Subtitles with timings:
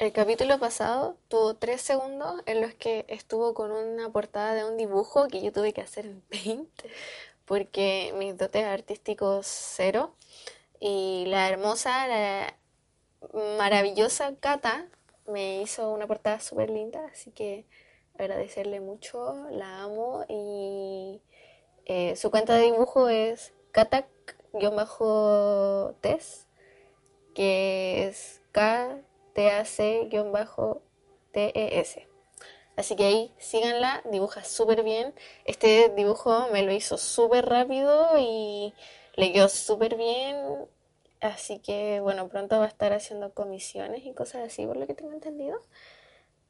[0.00, 4.78] El capítulo pasado tuvo tres segundos en los que estuvo con una portada de un
[4.78, 6.70] dibujo que yo tuve que hacer en Paint
[7.44, 10.14] porque mis dotes artísticos cero.
[10.80, 12.56] Y la hermosa, la
[13.58, 14.88] maravillosa Cata
[15.26, 17.66] me hizo una portada súper linda, así que
[18.18, 21.20] agradecerle mucho, la amo y
[21.84, 24.06] eh, su cuenta de dibujo es Katak-Tes,
[27.34, 28.40] que es
[29.34, 30.10] K-T-A-C-T-E-S.
[32.76, 35.14] Así que ahí síganla, dibuja súper bien.
[35.44, 38.72] Este dibujo me lo hizo súper rápido y
[39.16, 40.36] le quedó súper bien.
[41.20, 44.94] Así que bueno, pronto va a estar haciendo comisiones y cosas así, por lo que
[44.94, 45.60] tengo entendido.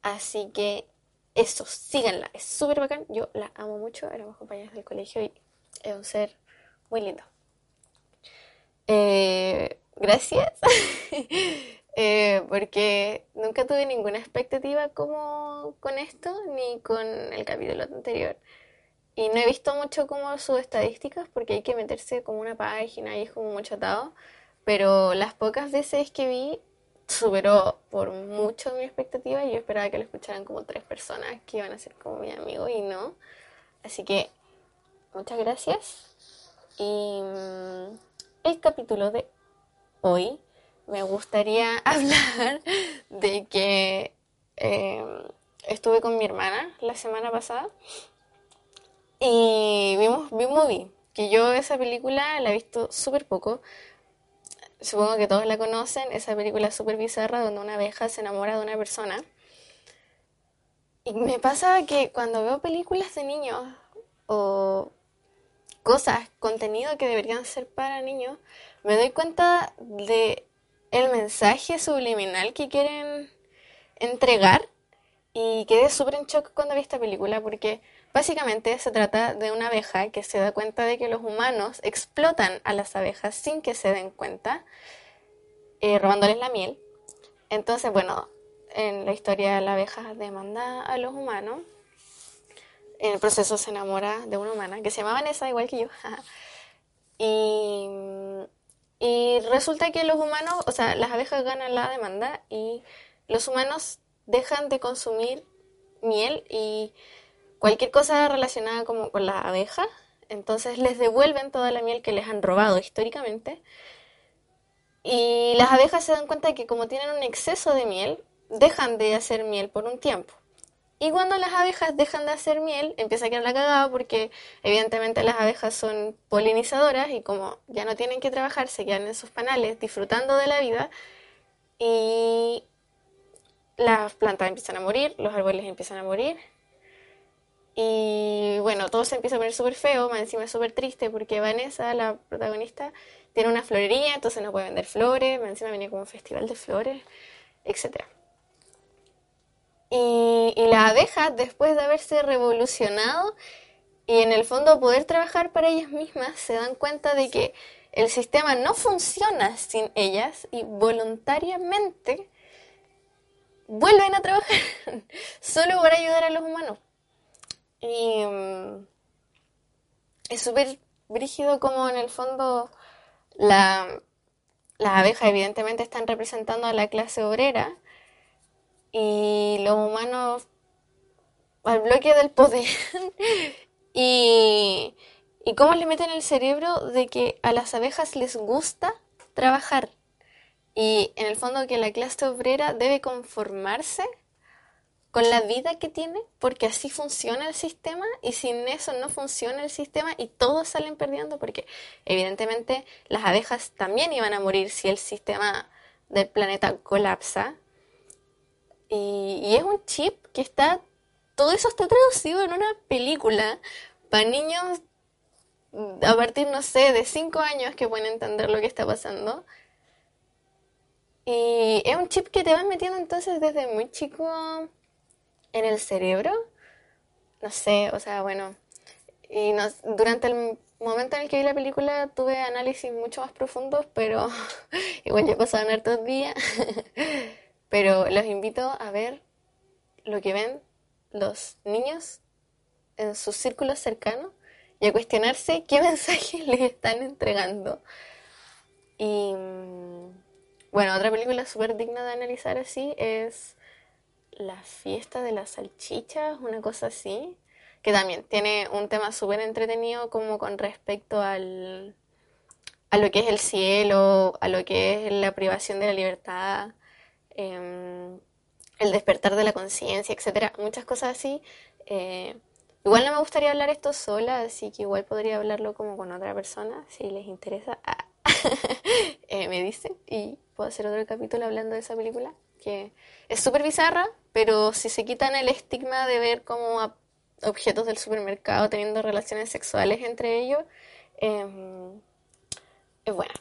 [0.01, 0.87] Así que
[1.35, 3.05] eso, síganla, es súper bacán.
[3.09, 5.33] Yo la amo mucho, éramos compañeros del colegio y
[5.83, 6.37] es un ser
[6.89, 7.23] muy lindo.
[8.87, 10.53] Eh, gracias,
[11.95, 18.37] eh, porque nunca tuve ninguna expectativa como con esto ni con el capítulo anterior.
[19.15, 23.17] Y no he visto mucho como sus estadísticas porque hay que meterse como una página
[23.17, 24.13] y es como mucho atado.
[24.63, 26.61] Pero las pocas veces que vi
[27.07, 31.57] superó por mucho mi expectativa y yo esperaba que lo escucharan como tres personas que
[31.57, 33.15] iban a ser como mi amigo y no.
[33.83, 34.29] Así que
[35.13, 36.07] muchas gracias.
[36.77, 37.97] Y mm,
[38.43, 39.27] el capítulo de
[40.01, 40.39] hoy
[40.87, 42.61] me gustaría hablar
[43.09, 44.13] de que
[44.57, 45.23] em,
[45.67, 47.69] estuve con mi hermana la semana pasada
[49.19, 53.61] y vimos B-Movie, que yo esa película la he visto súper poco
[54.81, 58.63] supongo que todos la conocen, esa película súper bizarra donde una abeja se enamora de
[58.63, 59.23] una persona.
[61.03, 63.63] Y me pasa que cuando veo películas de niños
[64.25, 64.91] o
[65.83, 68.37] cosas, contenido que deberían ser para niños,
[68.83, 70.47] me doy cuenta de
[70.91, 73.29] el mensaje subliminal que quieren
[73.95, 74.61] entregar
[75.33, 77.81] y quedé súper en shock cuando vi esta película porque
[78.13, 82.59] Básicamente se trata de una abeja que se da cuenta de que los humanos explotan
[82.65, 84.65] a las abejas sin que se den cuenta,
[85.79, 86.77] eh, robándoles la miel.
[87.49, 88.27] Entonces, bueno,
[88.71, 91.61] en la historia la abeja demanda a los humanos.
[92.99, 95.87] En el proceso se enamora de una humana que se llama Vanessa, igual que yo.
[97.17, 97.87] y,
[99.03, 102.83] y resulta que los humanos, o sea, las abejas ganan la demanda y
[103.27, 103.97] los humanos
[104.27, 105.43] dejan de consumir
[106.03, 106.93] miel y
[107.57, 109.87] cualquier cosa relacionada como con las abejas,
[110.29, 113.63] entonces les devuelven toda la miel que les han robado históricamente.
[115.01, 118.99] Y las abejas se dan cuenta de que como tienen un exceso de miel, dejan
[118.99, 120.31] de hacer miel por un tiempo.
[121.01, 124.29] Y cuando las abejas dejan de hacer miel, empieza a quedar la cagada porque
[124.61, 129.15] evidentemente las abejas son polinizadoras y como ya no tienen que trabajar, se quedan en
[129.15, 130.91] sus panales disfrutando de la vida
[131.79, 132.63] y
[133.77, 136.37] las plantas empiezan a morir, los árboles empiezan a morir
[137.73, 141.39] y bueno, todo se empieza a poner súper feo, más encima es súper triste porque
[141.39, 142.93] Vanessa, la protagonista,
[143.33, 146.53] tiene una florería, entonces no puede vender flores, más encima viene como un festival de
[146.53, 147.01] flores,
[147.65, 148.05] etc.
[149.93, 153.35] Y, las abejas, después de haberse revolucionado
[154.07, 157.53] y en el fondo poder trabajar para ellas mismas, se dan cuenta de que
[157.91, 162.29] el sistema no funciona sin ellas y voluntariamente
[163.67, 164.61] vuelven a trabajar
[165.41, 166.79] solo para ayudar a los humanos.
[167.81, 168.87] Y mm,
[170.29, 170.79] es súper
[171.09, 172.71] brígido como en el fondo
[173.35, 174.01] la,
[174.77, 177.77] las abejas evidentemente están representando a la clase obrera
[178.91, 180.47] y los humanos
[181.63, 182.65] al bloque del poder
[183.93, 184.95] y,
[185.45, 188.95] y cómo le meten el cerebro de que a las abejas les gusta
[189.33, 189.89] trabajar
[190.73, 194.03] y en el fondo que la clase obrera debe conformarse
[195.11, 199.63] con la vida que tiene, porque así funciona el sistema y sin eso no funciona
[199.63, 201.67] el sistema y todos salen perdiendo porque
[202.05, 205.69] evidentemente las abejas también iban a morir si el sistema
[206.07, 207.55] del planeta colapsa.
[208.91, 210.81] Y, es un chip que está,
[211.35, 213.59] todo eso está traducido en una película
[214.09, 214.81] para niños
[216.03, 219.45] a partir, no sé, de 5 años que pueden entender lo que está pasando.
[221.25, 224.29] Y es un chip que te vas metiendo entonces desde muy chico
[225.53, 226.33] en el cerebro,
[227.41, 228.55] no sé, o sea, bueno,
[229.29, 229.53] y
[229.85, 234.29] durante el momento en el que vi la película tuve análisis mucho más profundos, pero
[235.05, 236.35] igual ya pasaban hartos días,
[237.71, 239.21] pero los invito a ver
[240.03, 240.61] lo que ven
[241.11, 242.19] los niños
[242.97, 244.33] en sus círculos cercanos
[244.81, 247.81] y a cuestionarse qué mensajes les están entregando.
[248.97, 249.33] Y,
[250.73, 253.55] bueno, otra película súper digna de analizar así es
[254.31, 257.37] La fiesta de las salchichas, una cosa así,
[257.83, 261.95] que también tiene un tema súper entretenido como con respecto al,
[262.89, 266.71] a lo que es el cielo, a lo que es la privación de la libertad,
[267.35, 268.19] em,
[268.79, 271.41] el despertar de la conciencia, etcétera, muchas cosas así.
[271.85, 272.35] Eh,
[272.83, 276.33] igual no me gustaría hablar esto sola, así que igual podría hablarlo como con otra
[276.33, 277.79] persona, si les interesa.
[277.83, 278.05] Ah,
[279.27, 282.33] eh, me dicen y puedo hacer otro capítulo hablando de esa película,
[282.63, 282.91] que
[283.29, 286.93] es súper bizarra, pero si se quitan el estigma de ver como
[287.43, 290.63] objetos del supermercado teniendo relaciones sexuales entre ellos,
[291.17, 292.01] em,
[293.05, 293.33] es buena.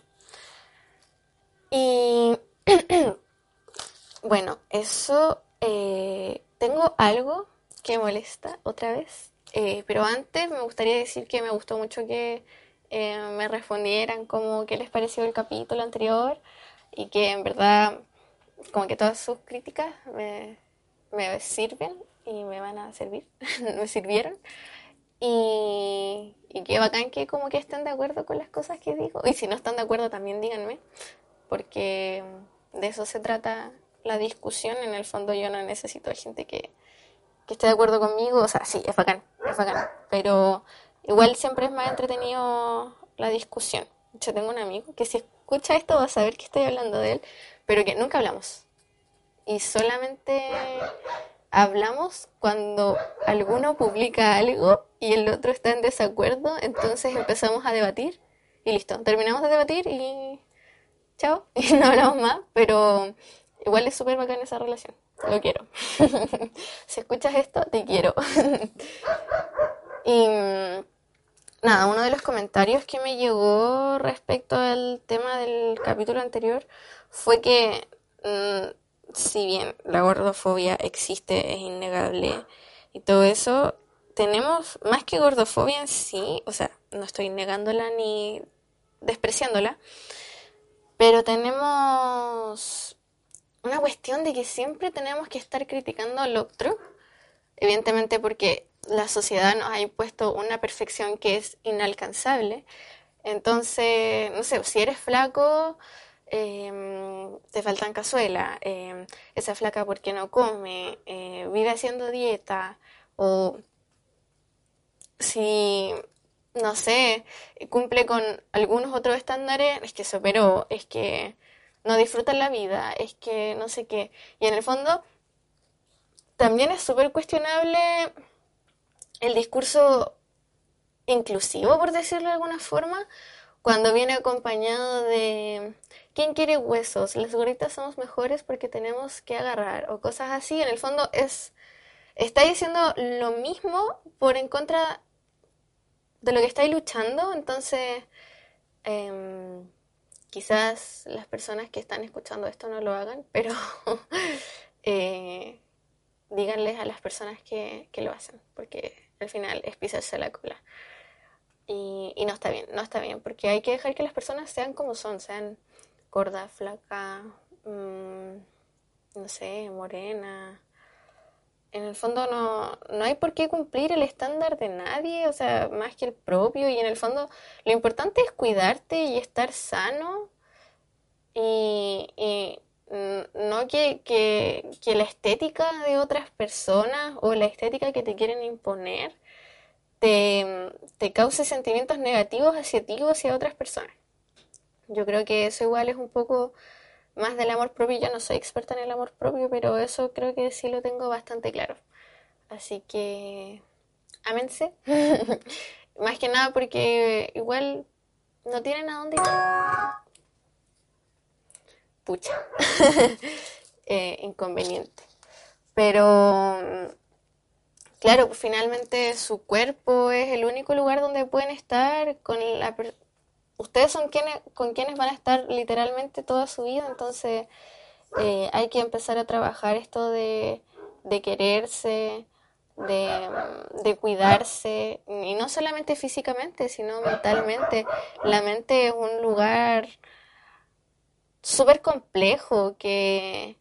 [1.70, 2.36] Y
[4.30, 7.48] bueno, eso eh, tengo algo
[7.82, 12.44] que molesta otra vez, eh, pero antes me gustaría decir que me gustó mucho que
[12.90, 16.40] eh, me respondieran como qué les pareció el capítulo anterior
[16.92, 17.98] y que en verdad
[18.72, 20.56] como que todas sus críticas me,
[21.40, 23.26] sirven y me van a servir,
[23.76, 24.38] me sirvieron.
[25.18, 29.22] Y, y qué bacán que como que estén de acuerdo con las cosas que digo.
[29.24, 30.78] Y si no están de acuerdo también díganme,
[31.48, 32.22] porque
[32.72, 33.72] de eso se trata
[34.04, 34.76] la discusión.
[34.78, 36.70] En el fondo yo no necesito gente que,
[37.46, 38.40] que esté de acuerdo conmigo.
[38.40, 39.88] O sea, sí, es bacán, es bacán.
[40.10, 40.64] Pero
[41.04, 43.86] igual siempre es más entretenido la discusión.
[44.14, 47.12] Yo tengo un amigo que si escucha esto va a saber que estoy hablando de
[47.12, 47.22] él,
[47.66, 48.64] pero que nunca hablamos.
[49.46, 50.42] Y solamente
[51.50, 52.96] hablamos cuando
[53.26, 58.20] alguno publica algo y el otro está en desacuerdo, entonces empezamos a debatir
[58.64, 60.40] y listo, terminamos de debatir y
[61.16, 63.14] chao, y no hablamos más, pero
[63.64, 64.94] igual es súper bacán esa relación,
[65.28, 65.66] lo quiero.
[66.86, 68.14] si escuchas esto, te quiero.
[70.04, 70.26] y
[71.62, 76.66] nada, uno de los comentarios que me llegó respecto al tema del capítulo anterior
[77.10, 77.86] fue que
[78.24, 82.44] mm, si bien la gordofobia existe, es innegable
[82.92, 83.74] y todo eso,
[84.14, 88.42] tenemos más que gordofobia en sí, o sea, no estoy negándola ni
[89.00, 89.78] despreciándola,
[90.96, 92.96] pero tenemos
[93.62, 96.78] una cuestión de que siempre tenemos que estar criticando al otro,
[97.56, 102.64] evidentemente porque la sociedad nos ha impuesto una perfección que es inalcanzable.
[103.24, 105.78] Entonces, no sé, si eres flaco,
[106.32, 112.78] Em, te faltan cazuela, eh, esa flaca porque no come, eh, vive haciendo dieta,
[113.16, 113.58] o
[115.18, 115.92] si,
[116.54, 117.24] no sé,
[117.68, 118.22] cumple con
[118.52, 121.36] algunos otros estándares, es que se operó, es que
[121.84, 124.10] no disfruta la vida, es que no sé qué.
[124.38, 125.02] Y en el fondo,
[126.36, 127.78] también es súper cuestionable
[129.20, 130.16] el discurso
[131.06, 133.06] inclusivo, por decirlo de alguna forma,
[133.62, 135.74] cuando viene acompañado de
[136.14, 137.16] ¿quién quiere huesos?
[137.16, 140.62] Las gorritas somos mejores porque tenemos que agarrar o cosas así.
[140.62, 141.52] En el fondo es
[142.14, 145.02] está diciendo lo mismo por en contra
[146.22, 147.32] de lo que estáis luchando.
[147.32, 148.04] Entonces,
[148.84, 149.68] em,
[150.30, 153.54] quizás las personas que están escuchando esto no lo hagan, pero
[154.82, 155.60] eh,
[156.30, 160.56] díganles a las personas que, que lo hacen, porque al final es pisarse la cola.
[161.72, 164.72] Y, no está bien, no está bien, porque hay que dejar que las personas sean
[164.72, 165.56] como son, sean
[166.10, 167.22] gorda, flaca,
[167.64, 168.38] mm,
[169.14, 170.60] no sé, morena.
[171.72, 175.68] En el fondo no, no hay por qué cumplir el estándar de nadie, o sea,
[175.68, 176.68] más que el propio.
[176.68, 177.28] Y en el fondo
[177.64, 180.30] lo importante es cuidarte y estar sano
[181.34, 182.58] y,
[183.34, 188.42] no que, que, que la estética de otras personas o la estética que te quieren
[188.42, 189.12] imponer
[190.00, 193.94] te, te cause sentimientos negativos hacia ti o hacia otras personas.
[194.88, 196.52] Yo creo que eso igual es un poco
[197.14, 197.98] más del amor propio.
[198.00, 201.08] Yo no soy experta en el amor propio, pero eso creo que sí lo tengo
[201.08, 201.76] bastante claro.
[202.48, 203.62] Así que,
[204.24, 204.72] ámense.
[205.98, 207.86] más que nada porque igual
[208.44, 209.22] no tienen a dónde ir.
[212.04, 212.32] Pucha.
[213.86, 215.02] eh, inconveniente.
[215.74, 216.92] Pero
[218.00, 222.76] claro, finalmente su cuerpo es el único lugar donde pueden estar con la
[223.60, 227.46] ustedes son quienes con quienes van a estar literalmente toda su vida, entonces
[228.18, 230.62] eh, hay que empezar a trabajar esto de,
[231.22, 232.26] quererse,
[232.76, 233.30] de,
[233.84, 237.86] de, cuidarse, y no solamente físicamente, sino mentalmente.
[238.24, 239.88] La mente es un lugar
[241.42, 243.56] súper complejo que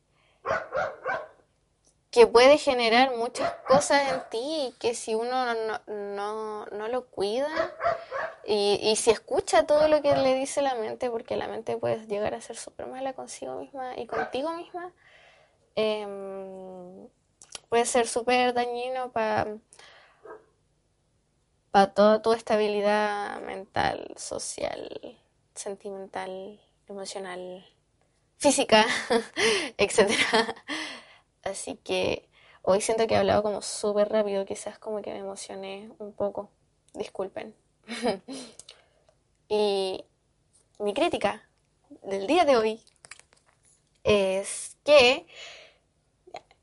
[2.11, 7.05] que puede generar muchas cosas en ti y que si uno no, no, no lo
[7.05, 7.49] cuida
[8.45, 12.07] y, y, si escucha todo lo que le dice la mente, porque la mente puede
[12.07, 14.91] llegar a ser súper mala consigo misma y contigo misma,
[15.75, 17.07] eh,
[17.69, 19.57] puede ser súper dañino para
[21.71, 25.17] para toda tu estabilidad mental, social,
[25.53, 27.65] sentimental, emocional,
[28.37, 28.85] física,
[29.77, 30.11] etc.
[31.49, 32.29] Así que
[32.61, 36.49] hoy siento que he hablado como súper rápido, quizás como que me emocioné un poco.
[36.93, 37.55] Disculpen.
[39.49, 40.03] y
[40.79, 41.47] mi crítica
[42.03, 42.81] del día de hoy
[44.03, 45.25] es que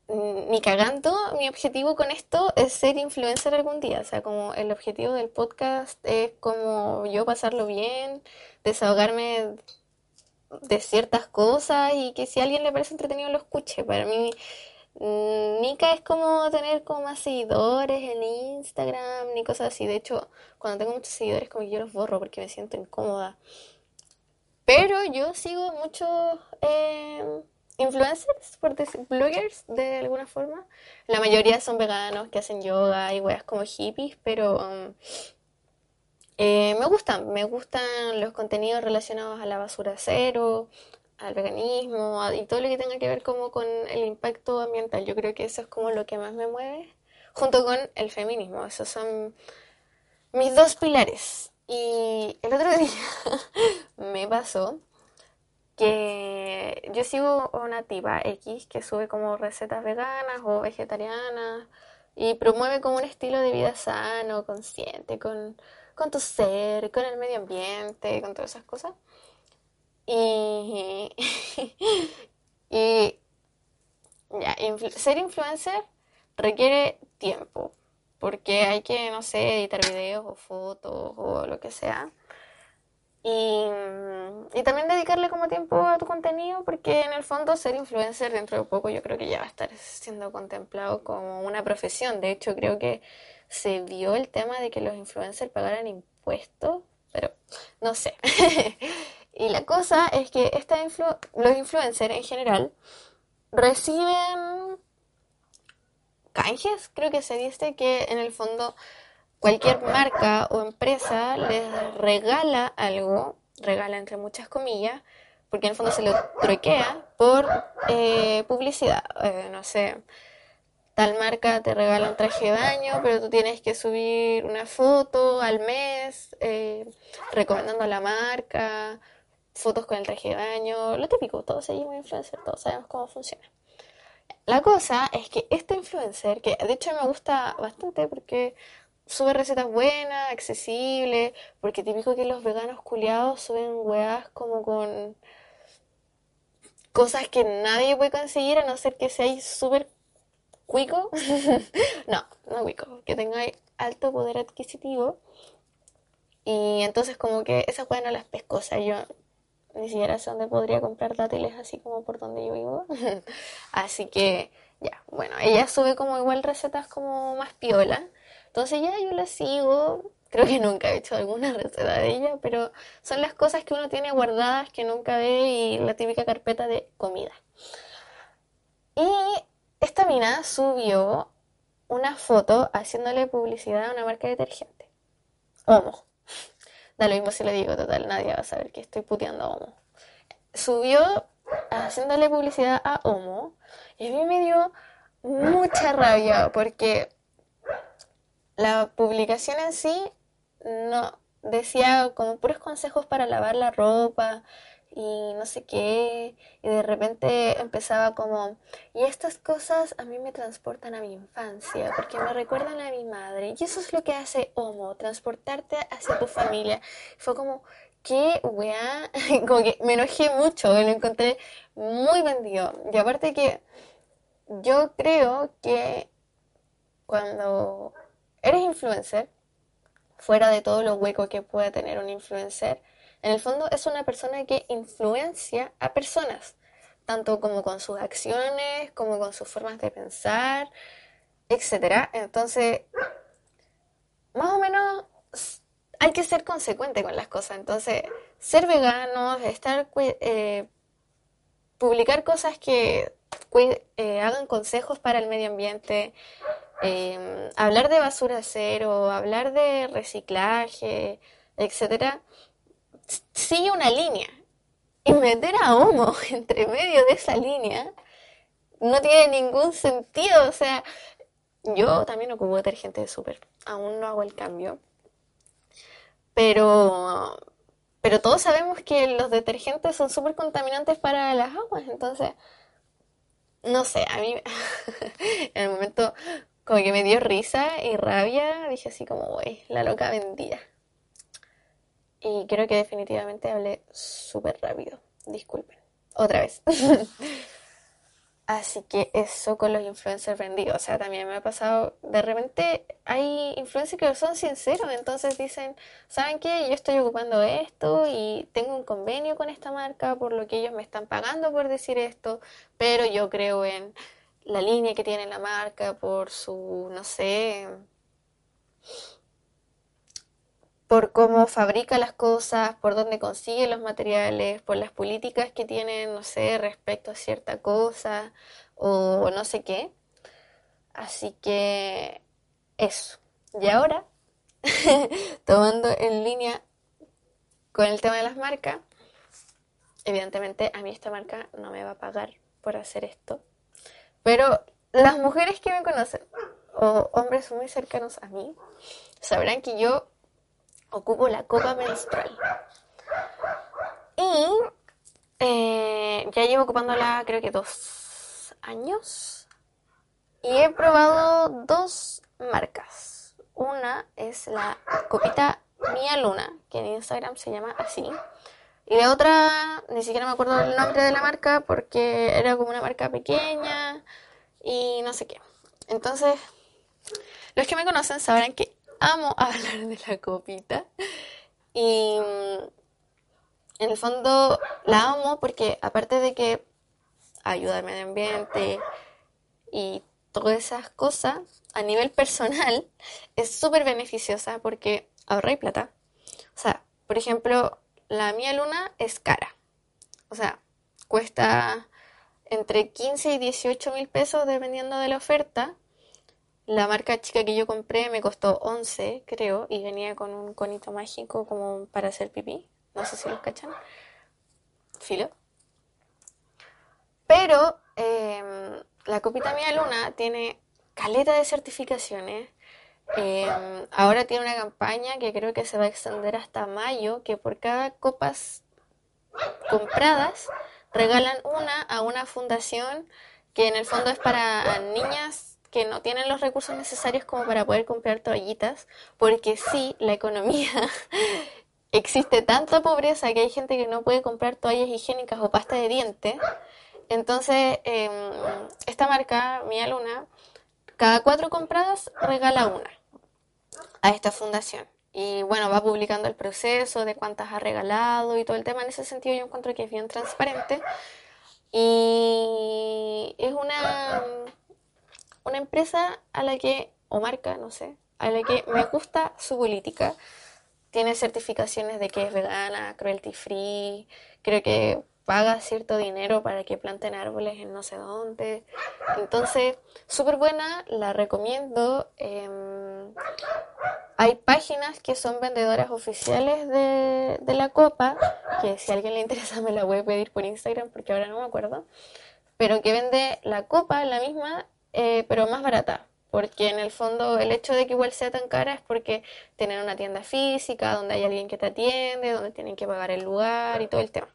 [0.09, 3.99] ni cagando, mi objetivo con esto es ser influencer algún día.
[3.99, 8.23] O sea, como el objetivo del podcast es como yo pasarlo bien,
[8.63, 9.55] desahogarme
[10.61, 13.83] de ciertas cosas y que si a alguien le parece entretenido lo escuche.
[13.83, 19.85] Para mí, mm, Nika es como tener como más seguidores en Instagram ni cosas así.
[19.85, 23.37] De hecho, cuando tengo muchos seguidores como que yo los borro porque me siento incómoda.
[24.65, 26.39] Pero yo sigo muchos...
[26.61, 27.43] Eh,
[27.77, 30.65] influencers, por decir, bloggers de alguna forma.
[31.07, 34.93] La mayoría son veganos que hacen yoga y weas como hippies, pero um,
[36.37, 40.69] eh, me gustan, me gustan los contenidos relacionados a la basura cero,
[41.17, 45.05] al veganismo y todo lo que tenga que ver como con el impacto ambiental.
[45.05, 46.93] Yo creo que eso es como lo que más me mueve,
[47.33, 48.65] junto con el feminismo.
[48.65, 49.35] Esos son
[50.33, 51.51] mis dos pilares.
[51.67, 52.89] Y el otro día
[53.97, 54.79] me pasó
[55.75, 61.67] que yo sigo una tipa X que sube como recetas veganas o vegetarianas
[62.15, 65.55] y promueve como un estilo de vida sano, consciente, con,
[65.95, 68.93] con tu ser, con el medio ambiente, con todas esas cosas.
[70.07, 71.09] Y,
[72.69, 73.19] y
[74.29, 74.55] ya,
[74.89, 75.83] ser influencer
[76.37, 77.73] requiere tiempo,
[78.19, 82.11] porque hay que, no sé, editar videos o fotos o lo que sea.
[83.23, 88.57] Y, también dedicarle como tiempo a tu contenido, porque en el fondo ser influencer dentro
[88.57, 92.21] de poco yo creo que ya va a estar siendo contemplado como una profesión.
[92.21, 93.01] De hecho, creo que
[93.49, 97.31] se vio el tema de que los influencers pagaran impuestos, pero
[97.81, 98.15] no sé.
[99.37, 100.77] y la cosa es que esta
[101.35, 102.71] los influencers en general
[103.51, 104.77] reciben
[106.33, 108.75] canjes, creo que se dice que en el fondo
[109.39, 115.01] cualquier marca o empresa les regala algo, regala entre muchas comillas,
[115.49, 117.47] porque en el fondo se lo troquea por
[117.87, 119.03] eh, publicidad.
[119.23, 119.97] Eh, no sé,
[120.93, 125.41] tal marca te regala un traje de baño, pero tú tienes que subir una foto
[125.41, 126.85] al mes eh,
[127.31, 128.99] recomendando la marca,
[129.57, 133.49] fotos con el traje de baño, lo típico, todos seguimos influencers, todos sabemos cómo funciona.
[134.45, 138.55] La cosa es que este influencer, que de hecho me gusta bastante porque
[139.05, 145.15] sube recetas buenas, accesibles, porque típico que los veganos culiados suben weas como con
[146.93, 149.89] cosas que nadie puede conseguir a no ser que seáis súper
[150.65, 151.09] cuico.
[152.07, 155.19] no, no cuico, que tengáis alto poder adquisitivo.
[156.45, 158.95] Y entonces como que esas weas no las pesco, o yo
[159.77, 162.85] ni siquiera sé dónde podría comprar dátiles así como por donde yo vivo.
[163.71, 168.07] así que ya, bueno, ella sube como igual recetas como más piola.
[168.47, 172.71] Entonces ya yo la sigo, creo que nunca he hecho alguna receta de ella, pero
[173.01, 176.89] son las cosas que uno tiene guardadas que nunca ve y la típica carpeta de
[176.97, 177.31] comida.
[178.95, 179.07] Y
[179.79, 181.29] esta mina subió
[181.87, 184.89] una foto haciéndole publicidad a una marca de detergente.
[185.65, 186.06] Homo.
[186.97, 189.49] Da lo mismo si le digo, total, nadie va a saber que estoy puteando a
[189.49, 189.73] Homo.
[190.53, 190.99] Subió
[191.69, 193.53] haciéndole publicidad a Homo
[193.97, 194.71] y a mí me dio
[195.21, 197.09] mucha rabia porque
[198.55, 200.11] la publicación en sí
[200.65, 204.43] no decía como puros consejos para lavar la ropa
[204.91, 208.57] y no sé qué, y de repente empezaba como,
[208.93, 213.05] y estas cosas a mí me transportan a mi infancia, porque me recuerdan a mi
[213.05, 216.81] madre, y eso es lo que hace Homo, transportarte hacia tu familia.
[217.17, 217.63] Fue como,
[218.03, 219.11] qué weá,
[219.47, 221.37] como que me enojé mucho, lo encontré
[221.75, 223.61] muy vendido, y aparte que
[224.47, 226.09] yo creo que
[227.05, 227.93] cuando
[228.41, 229.29] eres influencer,
[230.17, 232.81] fuera de todo lo hueco que puede tener un influencer,
[233.21, 236.55] en el fondo es una persona que influencia a personas,
[237.05, 240.69] tanto como con sus acciones, como con sus formas de pensar,
[241.49, 242.09] etc.
[242.13, 242.81] Entonces,
[244.33, 245.05] más o menos
[245.99, 247.57] hay que ser consecuente con las cosas.
[247.57, 248.03] Entonces,
[248.39, 250.67] ser veganos, estar eh,
[251.77, 253.13] publicar cosas que
[253.97, 256.13] eh, hagan consejos para el medio ambiente,
[256.81, 261.19] em, hablar de basura cero, hablar de reciclaje,
[261.57, 262.21] etcétera,
[263.33, 264.27] sigue una línea.
[265.03, 267.93] Y meter a Homo entre medio de esa línea
[268.79, 270.49] no tiene ningún sentido.
[270.49, 270.83] O sea,
[271.63, 273.39] yo también ocupo detergente de súper.
[273.65, 274.79] Aún no hago el cambio.
[276.33, 277.37] Pero,
[278.01, 281.83] pero todos sabemos que los detergentes son súper contaminantes para las aguas.
[281.89, 282.31] Entonces,
[283.63, 284.35] no sé, a mí
[285.53, 286.13] en el momento
[286.63, 288.67] como que me dio risa y rabia.
[288.69, 290.59] Dije así como, güey, la loca vendida.
[292.27, 294.99] Y creo que definitivamente hablé súper rápido.
[295.25, 295.77] Disculpen.
[296.15, 296.61] Otra vez.
[298.47, 300.77] Así que eso con los influencers vendidos.
[300.77, 305.75] O sea, también me ha pasado, de repente hay influencers que son sinceros, entonces dicen,
[306.07, 306.67] ¿saben qué?
[306.69, 310.71] Yo estoy ocupando esto y tengo un convenio con esta marca por lo que ellos
[310.71, 312.39] me están pagando por decir esto,
[312.77, 313.93] pero yo creo en
[314.45, 317.67] la línea que tiene la marca, por su, no sé,
[320.87, 326.13] por cómo fabrica las cosas, por dónde consigue los materiales, por las políticas que tienen,
[326.13, 328.33] no sé, respecto a cierta cosa
[328.75, 329.91] o no sé qué.
[330.93, 332.21] Así que
[332.77, 333.19] eso.
[333.61, 334.05] Y ahora,
[335.45, 336.61] tomando en línea
[337.71, 338.77] con el tema de las marcas,
[340.05, 343.41] evidentemente a mí esta marca no me va a pagar por hacer esto.
[344.23, 346.21] Pero las mujeres que me conocen
[346.75, 348.55] o hombres muy cercanos a mí
[349.21, 350.07] sabrán que yo
[350.89, 352.37] ocupo la copa menstrual.
[354.15, 354.47] Y
[355.39, 359.47] eh, ya llevo ocupándola creo que dos años.
[360.41, 363.35] Y he probado dos marcas.
[363.53, 364.77] Una es la
[365.09, 365.59] copita
[365.93, 368.07] Mía Luna, que en Instagram se llama así.
[368.85, 372.69] Y la otra, ni siquiera me acuerdo el nombre de la marca porque era como
[372.69, 374.03] una marca pequeña
[374.63, 375.41] y no sé qué.
[375.87, 376.39] Entonces,
[377.55, 380.85] los que me conocen sabrán que amo hablar de la copita.
[381.73, 382.63] Y mm,
[383.79, 386.65] en el fondo la amo porque aparte de que
[387.43, 388.79] ayuda al medio ambiente
[389.71, 391.39] y todas esas cosas,
[391.73, 392.87] a nivel personal
[393.35, 395.91] es súper beneficiosa porque ahorra y plata.
[396.55, 399.55] O sea, por ejemplo, la mía luna es cara.
[400.29, 400.59] O sea,
[401.07, 401.87] cuesta
[402.45, 405.75] entre 15 y 18 mil pesos dependiendo de la oferta.
[406.67, 410.91] La marca chica que yo compré me costó 11, creo, y venía con un conito
[410.91, 412.69] mágico como para hacer pipí.
[412.93, 413.71] No sé si los cachan.
[414.99, 415.31] Filo.
[417.25, 420.59] Pero em, la copita Mía Luna tiene
[420.93, 422.49] caleta de certificaciones.
[423.15, 427.37] Em, ahora tiene una campaña que creo que se va a extender hasta mayo, que
[427.37, 428.63] por cada copas
[429.69, 430.49] compradas
[430.91, 433.07] regalan una a una fundación
[433.53, 437.65] que en el fondo es para niñas que no tienen los recursos necesarios como para
[437.65, 440.69] poder comprar toallitas, porque sí, la economía
[441.91, 445.87] existe tanta pobreza que hay gente que no puede comprar toallas higiénicas o pasta de
[445.89, 446.35] dientes.
[447.09, 448.11] Entonces, em,
[448.85, 450.25] esta marca, Mía Luna,
[450.97, 452.89] cada cuatro compradas regala una
[454.01, 454.87] a esta fundación.
[455.13, 458.83] Y bueno, va publicando el proceso de cuántas ha regalado y todo el tema.
[458.83, 460.81] En ese sentido yo encuentro que es bien transparente.
[461.71, 464.23] Y es una
[465.47, 469.57] una empresa a la que, o marca, no sé, a la que me gusta su
[469.57, 470.15] política.
[470.91, 474.07] Tiene certificaciones de que es vegana, cruelty free,
[474.41, 478.63] creo que paga cierto dinero para que planten árboles en no sé dónde.
[479.17, 482.09] Entonces, súper buena, la recomiendo.
[482.15, 483.13] Em,
[484.15, 488.17] hay páginas que son vendedoras oficiales de, de, la copa,
[488.61, 491.27] que si a alguien le interesa me la voy a pedir por Instagram porque ahora
[491.27, 491.85] no me acuerdo,
[492.55, 496.05] pero que vende la copa, la misma, eh, pero más barata.
[496.31, 499.23] Porque en el fondo el hecho de que igual sea tan cara es porque
[499.55, 503.23] tienen una tienda física, donde hay alguien que te atiende, donde tienen que pagar el
[503.23, 504.27] lugar y todo el tema.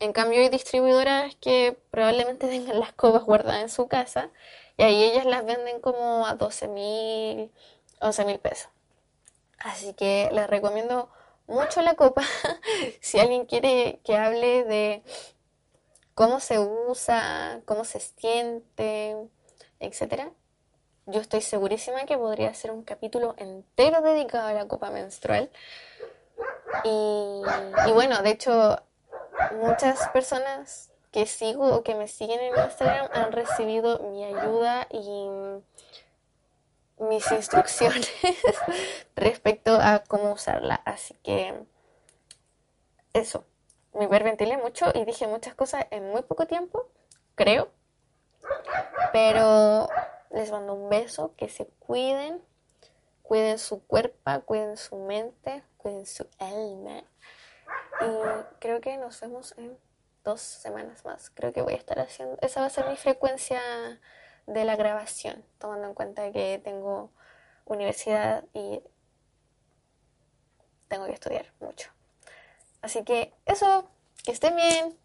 [0.00, 4.30] En cambio hay distribuidoras que probablemente tengan las copas guardadas en su casa
[4.76, 7.50] y ahí ellas las venden como a 12 mil,
[8.00, 8.70] 11 mil pesos.
[9.58, 11.10] Así que les recomiendo
[11.46, 12.22] mucho la copa.
[13.00, 15.02] si alguien quiere que hable de
[16.14, 19.16] cómo se usa, cómo se siente,
[19.80, 20.30] etcétera,
[21.06, 25.50] yo estoy segurísima que podría ser un capítulo entero dedicado a la copa menstrual.
[26.84, 27.42] Y,
[27.94, 28.78] bueno, de hecho,
[29.62, 35.28] muchas personas que sigo o que me siguen en Instagram han recibido mi ayuda y
[36.98, 38.12] mis instrucciones
[39.16, 40.74] respecto a cómo usarla.
[40.84, 41.54] Así que
[43.14, 43.44] eso,
[43.94, 46.86] me hiperventilé mucho y dije muchas cosas en muy poco tiempo,
[47.34, 47.70] creo,
[49.12, 49.88] Pero
[50.30, 52.42] les mando un beso, que se cuiden,
[53.22, 57.02] cuiden su cuerpo, cuiden su mente, cuiden su alma.
[58.00, 59.78] Y creo que nos vemos en
[60.24, 61.30] dos semanas más.
[61.30, 63.60] Creo que voy a estar haciendo, esa va a ser mi frecuencia
[64.46, 67.10] de la grabación, tomando en cuenta que tengo
[67.66, 68.82] universidad y
[70.88, 71.90] tengo que estudiar mucho.
[72.80, 73.90] Así que eso,
[74.24, 74.98] que estén bien.